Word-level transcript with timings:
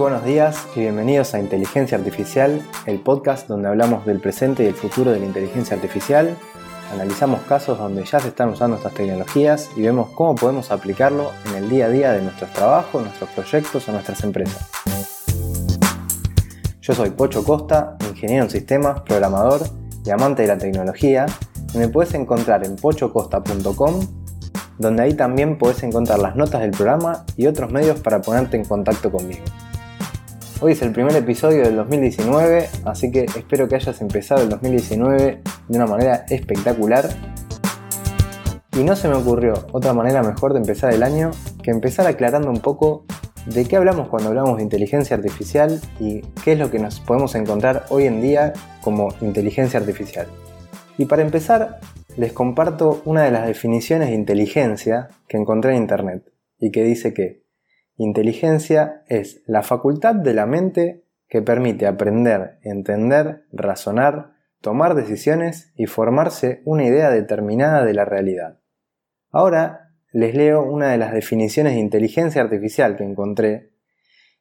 Buenos 0.00 0.24
días 0.24 0.66
y 0.74 0.80
bienvenidos 0.80 1.34
a 1.34 1.40
Inteligencia 1.40 1.98
Artificial, 1.98 2.62
el 2.86 3.00
podcast 3.00 3.46
donde 3.48 3.68
hablamos 3.68 4.06
del 4.06 4.18
presente 4.18 4.64
y 4.64 4.66
el 4.68 4.74
futuro 4.74 5.10
de 5.10 5.20
la 5.20 5.26
inteligencia 5.26 5.76
artificial, 5.76 6.38
analizamos 6.90 7.42
casos 7.42 7.78
donde 7.78 8.02
ya 8.06 8.18
se 8.18 8.28
están 8.28 8.48
usando 8.48 8.78
estas 8.78 8.94
tecnologías 8.94 9.68
y 9.76 9.82
vemos 9.82 10.08
cómo 10.14 10.36
podemos 10.36 10.70
aplicarlo 10.70 11.32
en 11.44 11.56
el 11.56 11.68
día 11.68 11.84
a 11.84 11.88
día 11.90 12.12
de 12.12 12.22
nuestros 12.22 12.50
trabajos, 12.54 13.02
nuestros 13.02 13.28
proyectos 13.28 13.86
o 13.90 13.92
nuestras 13.92 14.24
empresas. 14.24 14.70
Yo 16.80 16.94
soy 16.94 17.10
Pocho 17.10 17.44
Costa, 17.44 17.98
ingeniero 18.08 18.44
en 18.44 18.50
sistemas, 18.50 19.02
programador 19.02 19.60
y 20.02 20.08
amante 20.08 20.40
de 20.40 20.48
la 20.48 20.56
tecnología, 20.56 21.26
y 21.74 21.76
me 21.76 21.88
puedes 21.88 22.14
encontrar 22.14 22.64
en 22.64 22.76
pochocosta.com 22.76 24.00
donde 24.78 25.02
ahí 25.02 25.12
también 25.12 25.58
puedes 25.58 25.82
encontrar 25.82 26.20
las 26.20 26.36
notas 26.36 26.62
del 26.62 26.70
programa 26.70 27.26
y 27.36 27.46
otros 27.46 27.70
medios 27.70 28.00
para 28.00 28.22
ponerte 28.22 28.56
en 28.56 28.64
contacto 28.64 29.12
conmigo. 29.12 29.44
Hoy 30.62 30.72
es 30.72 30.82
el 30.82 30.92
primer 30.92 31.16
episodio 31.16 31.62
del 31.62 31.74
2019, 31.74 32.68
así 32.84 33.10
que 33.10 33.24
espero 33.24 33.66
que 33.66 33.76
hayas 33.76 33.98
empezado 34.02 34.42
el 34.42 34.50
2019 34.50 35.40
de 35.68 35.76
una 35.78 35.86
manera 35.86 36.26
espectacular. 36.28 37.08
Y 38.78 38.84
no 38.84 38.94
se 38.94 39.08
me 39.08 39.14
ocurrió 39.14 39.54
otra 39.72 39.94
manera 39.94 40.22
mejor 40.22 40.52
de 40.52 40.58
empezar 40.58 40.92
el 40.92 41.02
año 41.02 41.30
que 41.62 41.70
empezar 41.70 42.06
aclarando 42.06 42.50
un 42.50 42.60
poco 42.60 43.06
de 43.46 43.64
qué 43.64 43.76
hablamos 43.76 44.08
cuando 44.08 44.28
hablamos 44.28 44.58
de 44.58 44.64
inteligencia 44.64 45.16
artificial 45.16 45.80
y 45.98 46.20
qué 46.44 46.52
es 46.52 46.58
lo 46.58 46.70
que 46.70 46.78
nos 46.78 47.00
podemos 47.00 47.34
encontrar 47.36 47.86
hoy 47.88 48.04
en 48.04 48.20
día 48.20 48.52
como 48.82 49.14
inteligencia 49.22 49.80
artificial. 49.80 50.26
Y 50.98 51.06
para 51.06 51.22
empezar, 51.22 51.80
les 52.18 52.34
comparto 52.34 53.00
una 53.06 53.22
de 53.22 53.30
las 53.30 53.46
definiciones 53.46 54.08
de 54.08 54.14
inteligencia 54.14 55.08
que 55.26 55.38
encontré 55.38 55.70
en 55.70 55.78
Internet 55.78 56.30
y 56.58 56.70
que 56.70 56.84
dice 56.84 57.14
que 57.14 57.44
inteligencia 58.04 59.02
es 59.08 59.42
la 59.46 59.62
facultad 59.62 60.14
de 60.14 60.32
la 60.32 60.46
mente 60.46 61.04
que 61.28 61.42
permite 61.42 61.86
aprender, 61.86 62.58
entender, 62.62 63.44
razonar, 63.52 64.32
tomar 64.60 64.94
decisiones 64.94 65.72
y 65.76 65.86
formarse 65.86 66.62
una 66.64 66.84
idea 66.84 67.10
determinada 67.10 67.84
de 67.84 67.94
la 67.94 68.04
realidad. 68.04 68.58
Ahora 69.30 69.92
les 70.12 70.34
leo 70.34 70.64
una 70.64 70.88
de 70.88 70.98
las 70.98 71.12
definiciones 71.12 71.74
de 71.74 71.80
inteligencia 71.80 72.42
artificial 72.42 72.96
que 72.96 73.04
encontré 73.04 73.70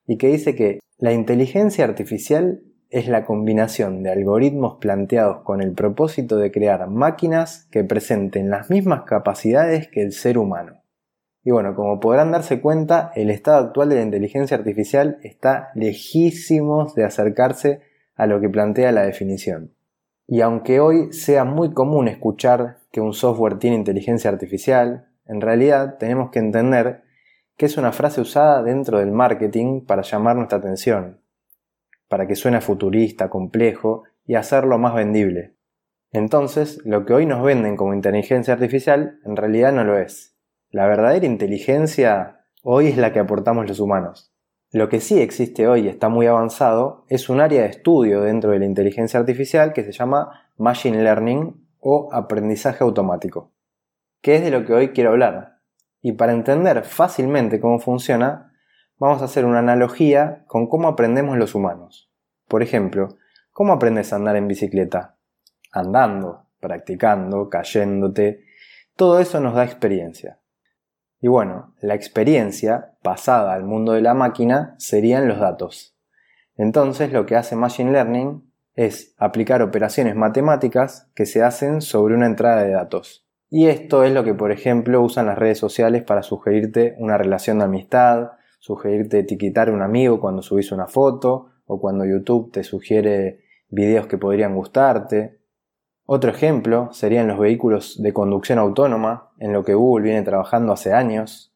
y 0.08 0.18
que 0.18 0.28
dice 0.30 0.56
que 0.56 0.80
la 0.98 1.12
inteligencia 1.12 1.86
artificial 1.86 2.64
es 2.90 3.08
la 3.08 3.26
combinación 3.26 4.02
de 4.02 4.12
algoritmos 4.12 4.78
planteados 4.80 5.44
con 5.44 5.62
el 5.62 5.74
propósito 5.74 6.38
de 6.38 6.52
crear 6.52 6.90
máquinas 6.90 7.68
que 7.72 7.84
presenten 7.84 8.50
las 8.50 8.70
mismas 8.70 9.04
capacidades 9.04 9.90
que 9.90 10.02
el 10.02 10.12
ser 10.12 10.38
humano. 10.38 10.82
Y 11.44 11.52
bueno, 11.52 11.76
como 11.76 12.00
podrán 12.00 12.32
darse 12.32 12.62
cuenta, 12.62 13.12
el 13.16 13.30
estado 13.30 13.66
actual 13.68 13.90
de 13.90 13.96
la 13.96 14.04
inteligencia 14.04 14.58
artificial 14.58 15.20
está 15.24 15.70
lejísimos 15.74 16.96
de 16.96 17.06
acercarse 17.06 17.82
a 18.16 18.28
lo 18.28 18.42
que 18.42 18.50
plantea 18.50 18.92
la 18.92 19.04
definición. 19.04 19.74
Y 20.28 20.42
aunque 20.42 20.80
hoy 20.80 21.12
sea 21.14 21.46
muy 21.46 21.74
común 21.74 22.08
escuchar 22.08 22.80
que 22.92 23.02
un 23.02 23.14
software 23.14 23.58
tiene 23.58 23.78
inteligencia 23.78 24.30
artificial, 24.30 25.08
en 25.26 25.42
realidad 25.42 25.98
tenemos 25.98 26.30
que 26.30 26.40
entender 26.40 27.04
que 27.56 27.66
es 27.66 27.78
una 27.78 27.92
frase 27.92 28.22
usada 28.22 28.62
dentro 28.64 29.00
del 29.00 29.12
marketing 29.12 29.86
para 29.86 30.02
llamar 30.02 30.36
nuestra 30.36 30.60
atención, 30.60 31.22
para 32.08 32.28
que 32.28 32.36
suene 32.36 32.62
futurista, 32.62 33.30
complejo 33.30 34.04
y 34.26 34.36
hacerlo 34.36 34.78
más 34.78 34.96
vendible. 34.96 35.56
Entonces, 36.12 36.80
lo 36.86 37.06
que 37.06 37.14
hoy 37.14 37.26
nos 37.26 37.44
venden 37.44 37.76
como 37.76 37.94
inteligencia 37.94 38.54
artificial 38.54 39.20
en 39.26 39.36
realidad 39.36 39.72
no 39.72 39.84
lo 39.84 39.98
es. 39.98 40.39
La 40.72 40.86
verdadera 40.88 41.26
inteligencia 41.26 42.42
hoy 42.62 42.90
es 42.90 42.98
la 42.98 43.12
que 43.12 43.18
aportamos 43.18 43.68
los 43.68 43.80
humanos. 43.80 44.32
Lo 44.72 44.88
que 44.88 45.00
sí 45.00 45.20
existe 45.20 45.68
hoy 45.68 45.86
y 45.86 45.88
está 45.88 46.10
muy 46.10 46.28
avanzado 46.28 47.06
es 47.08 47.28
un 47.28 47.42
área 47.42 47.64
de 47.64 47.70
estudio 47.70 48.22
dentro 48.22 48.52
de 48.52 48.60
la 48.60 48.66
inteligencia 48.66 49.20
artificial 49.20 49.74
que 49.74 49.84
se 49.84 49.92
llama 49.92 50.52
Machine 50.58 51.02
Learning 51.02 51.68
o 51.80 52.10
aprendizaje 52.14 52.84
automático, 52.84 53.52
que 54.22 54.36
es 54.36 54.44
de 54.44 54.52
lo 54.52 54.64
que 54.64 54.74
hoy 54.74 54.90
quiero 54.90 55.10
hablar. 55.10 55.58
Y 56.04 56.12
para 56.12 56.34
entender 56.34 56.84
fácilmente 56.84 57.60
cómo 57.60 57.80
funciona, 57.80 58.54
vamos 59.00 59.24
a 59.24 59.26
hacer 59.26 59.46
una 59.46 59.60
analogía 59.60 60.44
con 60.46 60.68
cómo 60.68 60.88
aprendemos 60.88 61.36
los 61.40 61.56
humanos. 61.56 62.12
Por 62.48 62.62
ejemplo, 62.62 63.18
¿cómo 63.50 63.74
aprendes 63.74 64.14
a 64.14 64.18
andar 64.18 64.36
en 64.36 64.48
bicicleta? 64.48 65.16
Andando, 65.72 66.46
practicando, 66.60 67.50
cayéndote. 67.50 68.44
Todo 68.96 69.20
eso 69.20 69.40
nos 69.40 69.56
da 69.56 69.66
experiencia. 69.66 70.39
Y 71.22 71.28
bueno, 71.28 71.74
la 71.82 71.96
experiencia 71.96 72.94
pasada 73.04 73.54
al 73.54 73.64
mundo 73.64 73.94
de 73.94 74.02
la 74.02 74.14
máquina 74.14 74.76
serían 74.78 75.28
los 75.28 75.40
datos. 75.40 75.96
Entonces 76.56 77.12
lo 77.12 77.26
que 77.26 77.36
hace 77.36 77.56
Machine 77.56 77.92
Learning 77.92 78.50
es 78.76 79.14
aplicar 79.18 79.62
operaciones 79.62 80.16
matemáticas 80.16 81.10
que 81.16 81.26
se 81.26 81.44
hacen 81.44 81.82
sobre 81.82 82.16
una 82.16 82.26
entrada 82.26 82.64
de 82.64 82.72
datos. 82.72 83.26
Y 83.50 83.68
esto 83.68 84.04
es 84.04 84.14
lo 84.14 84.24
que, 84.24 84.34
por 84.34 84.52
ejemplo, 84.52 85.02
usan 85.02 85.26
las 85.26 85.38
redes 85.38 85.58
sociales 85.58 86.04
para 86.04 86.22
sugerirte 86.22 86.96
una 87.00 87.18
relación 87.18 87.60
de 87.60 87.66
amistad, 87.66 88.32
sugerirte 88.60 89.20
etiquetar 89.20 89.70
a 89.70 89.74
un 89.74 89.82
amigo 89.82 90.20
cuando 90.20 90.42
subís 90.42 90.72
una 90.72 90.88
foto 90.88 91.50
o 91.66 91.80
cuando 91.82 92.06
YouTube 92.06 92.52
te 92.52 92.64
sugiere 92.64 93.42
videos 93.70 94.08
que 94.08 94.18
podrían 94.18 94.56
gustarte. 94.56 95.39
Otro 96.12 96.32
ejemplo 96.32 96.90
serían 96.92 97.28
los 97.28 97.38
vehículos 97.38 98.02
de 98.02 98.14
conducción 98.14 98.58
autónoma, 98.58 99.30
en 99.38 99.54
lo 99.54 99.64
que 99.64 99.76
Google 99.76 100.06
viene 100.06 100.24
trabajando 100.24 100.74
hace 100.74 100.92
años. 100.92 101.54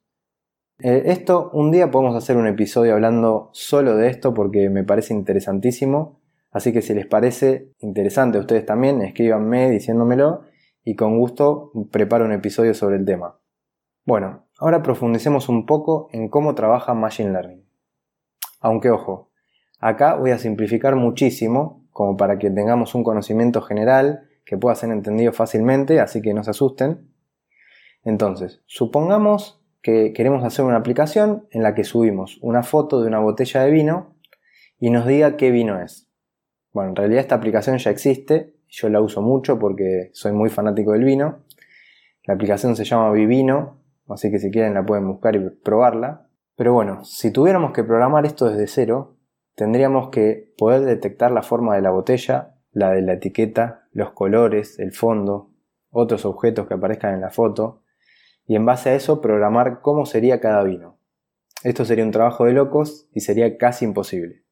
Eh, 0.77 1.05
esto, 1.07 1.49
un 1.53 1.71
día 1.71 1.89
podemos 1.89 2.15
hacer 2.15 2.37
un 2.37 2.45
episodio 2.45 2.93
hablando 2.93 3.49
solo 3.53 3.97
de 3.97 4.09
esto 4.09 4.35
porque 4.35 4.69
me 4.69 4.83
parece 4.83 5.15
interesantísimo, 5.15 6.19
así 6.51 6.71
que 6.71 6.83
si 6.83 6.93
les 6.93 7.07
parece 7.07 7.71
interesante 7.79 8.37
a 8.37 8.41
ustedes 8.41 8.63
también, 8.63 9.01
escríbanme 9.01 9.71
diciéndomelo 9.71 10.43
y 10.83 10.95
con 10.95 11.17
gusto 11.17 11.71
preparo 11.89 12.25
un 12.25 12.33
episodio 12.33 12.75
sobre 12.75 12.97
el 12.97 13.05
tema. 13.05 13.39
Bueno, 14.05 14.45
ahora 14.59 14.83
profundicemos 14.83 15.49
un 15.49 15.65
poco 15.65 16.09
en 16.11 16.29
cómo 16.29 16.53
trabaja 16.53 16.93
Machine 16.93 17.31
Learning. 17.31 17.65
Aunque 18.59 18.91
ojo, 18.91 19.31
acá 19.79 20.13
voy 20.13 20.29
a 20.29 20.37
simplificar 20.37 20.95
muchísimo, 20.95 21.87
como 21.89 22.17
para 22.17 22.37
que 22.37 22.51
tengamos 22.51 22.93
un 22.93 23.03
conocimiento 23.03 23.59
general 23.63 24.27
que 24.45 24.57
pueda 24.57 24.75
ser 24.75 24.91
entendido 24.91 25.31
fácilmente, 25.31 25.99
así 25.99 26.21
que 26.21 26.33
no 26.33 26.43
se 26.43 26.51
asusten. 26.51 27.09
Entonces, 28.03 28.61
supongamos 28.65 29.61
que 29.81 30.13
queremos 30.13 30.43
hacer 30.43 30.65
una 30.65 30.77
aplicación 30.77 31.47
en 31.51 31.63
la 31.63 31.75
que 31.75 31.83
subimos 31.83 32.39
una 32.41 32.63
foto 32.63 33.01
de 33.01 33.07
una 33.07 33.19
botella 33.19 33.63
de 33.63 33.71
vino 33.71 34.15
y 34.79 34.89
nos 34.89 35.07
diga 35.07 35.37
qué 35.37 35.51
vino 35.51 35.81
es. 35.81 36.09
Bueno, 36.71 36.91
en 36.91 36.95
realidad 36.95 37.21
esta 37.21 37.35
aplicación 37.35 37.77
ya 37.77 37.91
existe, 37.91 38.55
yo 38.67 38.89
la 38.89 39.01
uso 39.01 39.21
mucho 39.21 39.59
porque 39.59 40.09
soy 40.13 40.31
muy 40.31 40.49
fanático 40.49 40.93
del 40.93 41.03
vino. 41.03 41.43
La 42.25 42.33
aplicación 42.33 42.75
se 42.75 42.85
llama 42.85 43.11
Vivino 43.11 43.83
así 44.09 44.31
que 44.31 44.39
si 44.39 44.51
quieren 44.51 44.73
la 44.73 44.85
pueden 44.85 45.07
buscar 45.07 45.35
y 45.35 45.49
probarla. 45.49 46.27
Pero 46.55 46.73
bueno, 46.73 47.03
si 47.03 47.31
tuviéramos 47.31 47.71
que 47.71 47.83
programar 47.83 48.25
esto 48.25 48.49
desde 48.49 48.67
cero, 48.67 49.17
tendríamos 49.55 50.09
que 50.09 50.53
poder 50.57 50.81
detectar 50.81 51.31
la 51.31 51.41
forma 51.41 51.75
de 51.75 51.81
la 51.81 51.91
botella, 51.91 52.52
la 52.73 52.91
de 52.91 53.01
la 53.01 53.13
etiqueta, 53.13 53.87
los 53.91 54.11
colores, 54.11 54.79
el 54.79 54.91
fondo, 54.91 55.51
otros 55.91 56.25
objetos 56.25 56.67
que 56.67 56.73
aparezcan 56.73 57.13
en 57.13 57.21
la 57.21 57.29
foto, 57.29 57.83
y 58.45 58.55
en 58.55 58.65
base 58.65 58.89
a 58.89 58.95
eso 58.95 59.21
programar 59.21 59.81
cómo 59.81 60.05
sería 60.05 60.41
cada 60.41 60.63
vino. 60.63 60.97
Esto 61.63 61.85
sería 61.85 62.03
un 62.03 62.11
trabajo 62.11 62.45
de 62.45 62.53
locos 62.53 63.07
y 63.13 63.21
sería 63.21 63.57
casi 63.57 63.85
imposible. 63.85 64.43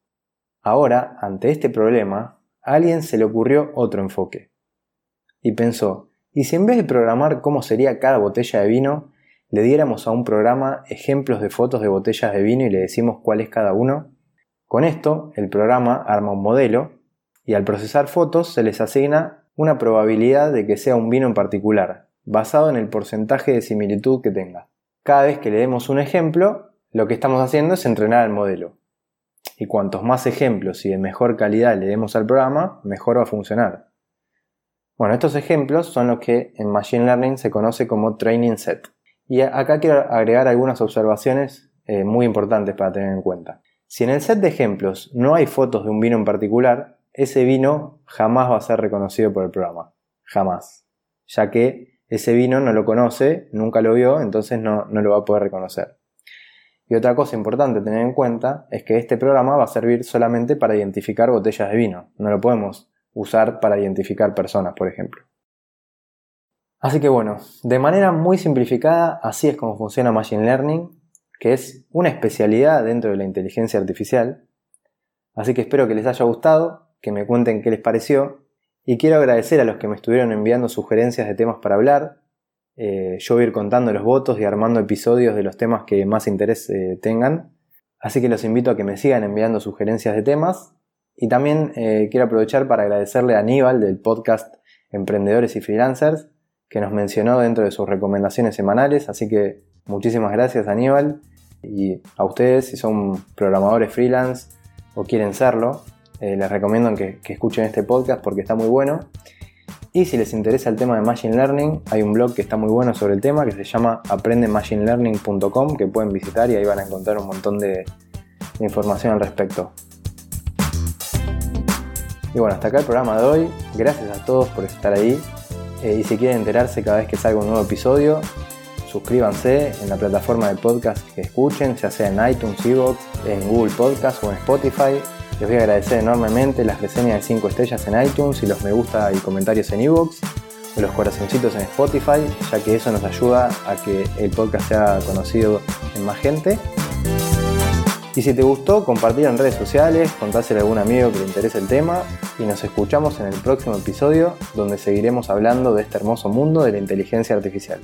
Ahora, 0.62 1.18
ante 1.20 1.50
este 1.50 1.68
problema, 1.68 2.40
a 2.62 2.74
alguien 2.74 3.02
se 3.02 3.18
le 3.18 3.24
ocurrió 3.24 3.72
otro 3.74 4.00
enfoque. 4.00 4.50
Y 5.42 5.52
pensó, 5.52 6.10
¿y 6.32 6.44
si 6.44 6.56
en 6.56 6.64
vez 6.64 6.76
de 6.76 6.84
programar 6.84 7.42
cómo 7.42 7.60
sería 7.62 7.98
cada 7.98 8.18
botella 8.18 8.62
de 8.62 8.68
vino, 8.68 9.12
le 9.50 9.62
diéramos 9.62 10.06
a 10.06 10.12
un 10.12 10.24
programa 10.24 10.84
ejemplos 10.88 11.42
de 11.42 11.50
fotos 11.50 11.82
de 11.82 11.88
botellas 11.88 12.32
de 12.32 12.42
vino 12.42 12.64
y 12.64 12.70
le 12.70 12.78
decimos 12.78 13.18
cuál 13.22 13.40
es 13.40 13.50
cada 13.50 13.74
uno? 13.74 14.12
Con 14.66 14.84
esto, 14.84 15.32
el 15.36 15.50
programa 15.50 15.96
arma 15.96 16.32
un 16.32 16.42
modelo 16.42 17.01
y 17.44 17.54
al 17.54 17.64
procesar 17.64 18.08
fotos 18.08 18.52
se 18.52 18.62
les 18.62 18.80
asigna 18.80 19.44
una 19.56 19.78
probabilidad 19.78 20.52
de 20.52 20.66
que 20.66 20.76
sea 20.76 20.96
un 20.96 21.10
vino 21.10 21.26
en 21.26 21.34
particular, 21.34 22.08
basado 22.24 22.70
en 22.70 22.76
el 22.76 22.88
porcentaje 22.88 23.52
de 23.52 23.62
similitud 23.62 24.22
que 24.22 24.30
tenga. 24.30 24.68
Cada 25.02 25.24
vez 25.24 25.38
que 25.38 25.50
le 25.50 25.58
demos 25.58 25.88
un 25.88 25.98
ejemplo, 25.98 26.70
lo 26.92 27.06
que 27.06 27.14
estamos 27.14 27.40
haciendo 27.40 27.74
es 27.74 27.84
entrenar 27.84 28.24
el 28.24 28.32
modelo. 28.32 28.78
Y 29.58 29.66
cuantos 29.66 30.02
más 30.02 30.26
ejemplos 30.26 30.84
y 30.86 30.90
de 30.90 30.98
mejor 30.98 31.36
calidad 31.36 31.76
le 31.76 31.86
demos 31.86 32.16
al 32.16 32.26
programa, 32.26 32.80
mejor 32.84 33.18
va 33.18 33.22
a 33.22 33.26
funcionar. 33.26 33.88
Bueno, 34.96 35.14
estos 35.14 35.34
ejemplos 35.34 35.86
son 35.86 36.06
los 36.06 36.20
que 36.20 36.52
en 36.56 36.70
Machine 36.70 37.04
Learning 37.04 37.38
se 37.38 37.50
conoce 37.50 37.88
como 37.88 38.16
Training 38.16 38.56
Set. 38.56 38.92
Y 39.26 39.40
acá 39.40 39.80
quiero 39.80 40.00
agregar 40.12 40.46
algunas 40.46 40.80
observaciones 40.80 41.72
eh, 41.86 42.04
muy 42.04 42.26
importantes 42.26 42.74
para 42.76 42.92
tener 42.92 43.12
en 43.12 43.22
cuenta. 43.22 43.60
Si 43.86 44.04
en 44.04 44.10
el 44.10 44.20
set 44.20 44.38
de 44.38 44.48
ejemplos 44.48 45.10
no 45.14 45.34
hay 45.34 45.46
fotos 45.46 45.84
de 45.84 45.90
un 45.90 46.00
vino 46.00 46.16
en 46.16 46.24
particular, 46.24 46.98
ese 47.12 47.44
vino 47.44 48.02
jamás 48.06 48.50
va 48.50 48.56
a 48.56 48.60
ser 48.60 48.80
reconocido 48.80 49.32
por 49.32 49.44
el 49.44 49.50
programa. 49.50 49.94
Jamás. 50.24 50.86
Ya 51.26 51.50
que 51.50 52.00
ese 52.08 52.34
vino 52.34 52.60
no 52.60 52.72
lo 52.72 52.84
conoce, 52.84 53.48
nunca 53.52 53.80
lo 53.80 53.94
vio, 53.94 54.20
entonces 54.20 54.60
no, 54.60 54.86
no 54.86 55.00
lo 55.00 55.10
va 55.10 55.18
a 55.18 55.24
poder 55.24 55.44
reconocer. 55.44 55.98
Y 56.86 56.94
otra 56.94 57.14
cosa 57.14 57.36
importante 57.36 57.78
a 57.78 57.84
tener 57.84 58.02
en 58.02 58.12
cuenta 58.12 58.66
es 58.70 58.82
que 58.84 58.98
este 58.98 59.16
programa 59.16 59.56
va 59.56 59.64
a 59.64 59.68
servir 59.68 60.04
solamente 60.04 60.56
para 60.56 60.76
identificar 60.76 61.30
botellas 61.30 61.70
de 61.70 61.76
vino. 61.76 62.10
No 62.18 62.30
lo 62.30 62.40
podemos 62.40 62.92
usar 63.14 63.60
para 63.60 63.78
identificar 63.78 64.34
personas, 64.34 64.74
por 64.76 64.88
ejemplo. 64.88 65.22
Así 66.80 67.00
que 67.00 67.08
bueno, 67.08 67.38
de 67.62 67.78
manera 67.78 68.12
muy 68.12 68.38
simplificada, 68.38 69.20
así 69.22 69.48
es 69.48 69.56
como 69.56 69.78
funciona 69.78 70.12
Machine 70.12 70.44
Learning, 70.44 70.90
que 71.38 71.52
es 71.52 71.86
una 71.92 72.08
especialidad 72.08 72.84
dentro 72.84 73.10
de 73.10 73.16
la 73.16 73.24
inteligencia 73.24 73.78
artificial. 73.78 74.46
Así 75.34 75.54
que 75.54 75.62
espero 75.62 75.88
que 75.88 75.94
les 75.94 76.06
haya 76.06 76.24
gustado, 76.24 76.91
que 77.02 77.12
me 77.12 77.26
cuenten 77.26 77.60
qué 77.60 77.70
les 77.70 77.80
pareció, 77.80 78.42
y 78.84 78.98
quiero 78.98 79.16
agradecer 79.16 79.60
a 79.60 79.64
los 79.64 79.76
que 79.76 79.86
me 79.86 79.94
estuvieron 79.94 80.32
enviando 80.32 80.68
sugerencias 80.68 81.28
de 81.28 81.34
temas 81.34 81.56
para 81.62 81.76
hablar. 81.76 82.20
Eh, 82.76 83.16
yo 83.20 83.34
voy 83.34 83.44
a 83.44 83.46
ir 83.46 83.52
contando 83.52 83.92
los 83.92 84.02
votos 84.02 84.40
y 84.40 84.44
armando 84.44 84.80
episodios 84.80 85.36
de 85.36 85.42
los 85.42 85.56
temas 85.56 85.84
que 85.84 86.04
más 86.04 86.26
interés 86.26 86.68
eh, 86.70 86.98
tengan. 87.00 87.52
Así 88.00 88.20
que 88.20 88.28
los 88.28 88.42
invito 88.42 88.72
a 88.72 88.76
que 88.76 88.82
me 88.82 88.96
sigan 88.96 89.22
enviando 89.22 89.60
sugerencias 89.60 90.16
de 90.16 90.22
temas. 90.22 90.74
Y 91.14 91.28
también 91.28 91.72
eh, 91.76 92.08
quiero 92.10 92.26
aprovechar 92.26 92.66
para 92.66 92.82
agradecerle 92.82 93.36
a 93.36 93.40
Aníbal 93.40 93.80
del 93.80 94.00
podcast 94.00 94.56
Emprendedores 94.90 95.54
y 95.54 95.60
Freelancers, 95.60 96.28
que 96.68 96.80
nos 96.80 96.90
mencionó 96.90 97.38
dentro 97.38 97.64
de 97.64 97.70
sus 97.70 97.88
recomendaciones 97.88 98.56
semanales. 98.56 99.08
Así 99.08 99.28
que 99.28 99.62
muchísimas 99.86 100.32
gracias 100.32 100.66
Aníbal 100.66 101.20
y 101.62 102.02
a 102.16 102.24
ustedes 102.24 102.66
si 102.66 102.76
son 102.76 103.24
programadores 103.36 103.92
freelance 103.92 104.48
o 104.94 105.04
quieren 105.04 105.34
serlo. 105.34 105.82
Eh, 106.22 106.36
les 106.36 106.48
recomiendo 106.48 106.94
que, 106.94 107.18
escuchen 107.24 107.64
este 107.64 107.82
podcast 107.82 108.22
porque 108.22 108.42
está 108.42 108.54
muy 108.54 108.68
bueno. 108.68 109.00
Y 109.92 110.04
si 110.04 110.16
les 110.16 110.32
interesa 110.32 110.70
el 110.70 110.76
tema 110.76 110.94
de 110.94 111.02
Machine 111.02 111.34
Learning, 111.34 111.82
hay 111.90 112.02
un 112.02 112.12
blog 112.12 112.32
que 112.32 112.42
está 112.42 112.56
muy 112.56 112.70
bueno 112.70 112.94
sobre 112.94 113.14
el 113.14 113.20
tema 113.20 113.44
que 113.44 113.50
se 113.50 113.64
llama 113.64 114.00
aprendemachinelearning.com 114.08 115.76
que 115.76 115.88
pueden 115.88 116.12
visitar 116.12 116.48
y 116.48 116.54
ahí 116.54 116.64
van 116.64 116.78
a 116.78 116.84
encontrar 116.84 117.18
un 117.18 117.26
montón 117.26 117.58
de, 117.58 117.84
información 118.60 119.14
al 119.14 119.18
respecto. 119.18 119.72
Y 122.32 122.38
bueno, 122.38 122.54
hasta 122.54 122.68
acá 122.68 122.78
el 122.78 122.84
programa 122.84 123.20
de 123.20 123.24
hoy. 123.26 123.48
Gracias 123.74 124.16
a 124.16 124.24
todos 124.24 124.48
por 124.50 124.62
estar 124.62 124.92
ahí. 124.92 125.20
Eh, 125.82 125.96
y 125.98 126.04
si 126.04 126.16
quieren 126.16 126.38
enterarse 126.38 126.84
cada 126.84 126.98
vez 126.98 127.08
que 127.08 127.16
salga 127.16 127.40
un 127.40 127.48
nuevo 127.48 127.64
episodio, 127.64 128.20
suscríbanse 128.86 129.72
en 129.82 129.88
la 129.88 129.96
plataforma 129.96 130.48
de 130.48 130.54
podcast 130.54 131.04
que 131.16 131.22
escuchen, 131.22 131.74
ya 131.74 131.90
sea 131.90 132.10
en 132.10 132.32
iTunes, 132.32 132.64
Evox, 132.64 132.96
en 133.26 133.48
Google 133.48 133.72
Podcast 133.76 134.22
o 134.22 134.30
en 134.30 134.36
Spotify. 134.36 135.21
Les 135.42 135.48
voy 135.48 135.58
a 135.58 135.62
agradecer 135.62 135.98
enormemente 135.98 136.64
las 136.64 136.80
reseñas 136.80 137.16
de 137.16 137.22
5 137.22 137.48
estrellas 137.48 137.88
en 137.88 138.00
iTunes 138.00 138.40
y 138.44 138.46
los 138.46 138.62
me 138.62 138.70
gusta 138.70 139.10
y 139.12 139.16
comentarios 139.16 139.72
en 139.72 139.80
Evox 139.80 140.20
o 140.76 140.80
los 140.80 140.92
corazoncitos 140.92 141.56
en 141.56 141.62
Spotify, 141.62 142.20
ya 142.52 142.60
que 142.62 142.76
eso 142.76 142.92
nos 142.92 143.02
ayuda 143.02 143.50
a 143.66 143.74
que 143.74 144.04
el 144.18 144.30
podcast 144.30 144.68
sea 144.68 145.00
conocido 145.04 145.60
en 145.96 146.04
más 146.04 146.18
gente. 146.18 146.60
Y 148.14 148.22
si 148.22 148.32
te 148.34 148.42
gustó, 148.42 148.84
compartir 148.84 149.24
en 149.24 149.36
redes 149.36 149.56
sociales, 149.56 150.12
contáselo 150.12 150.60
a 150.60 150.62
algún 150.62 150.78
amigo 150.78 151.10
que 151.10 151.18
le 151.18 151.26
interese 151.26 151.58
el 151.58 151.66
tema 151.66 152.04
y 152.38 152.44
nos 152.44 152.62
escuchamos 152.62 153.18
en 153.18 153.26
el 153.26 153.34
próximo 153.34 153.74
episodio 153.74 154.36
donde 154.54 154.78
seguiremos 154.78 155.28
hablando 155.28 155.74
de 155.74 155.82
este 155.82 155.98
hermoso 155.98 156.28
mundo 156.28 156.62
de 156.62 156.70
la 156.70 156.78
inteligencia 156.78 157.34
artificial. 157.34 157.80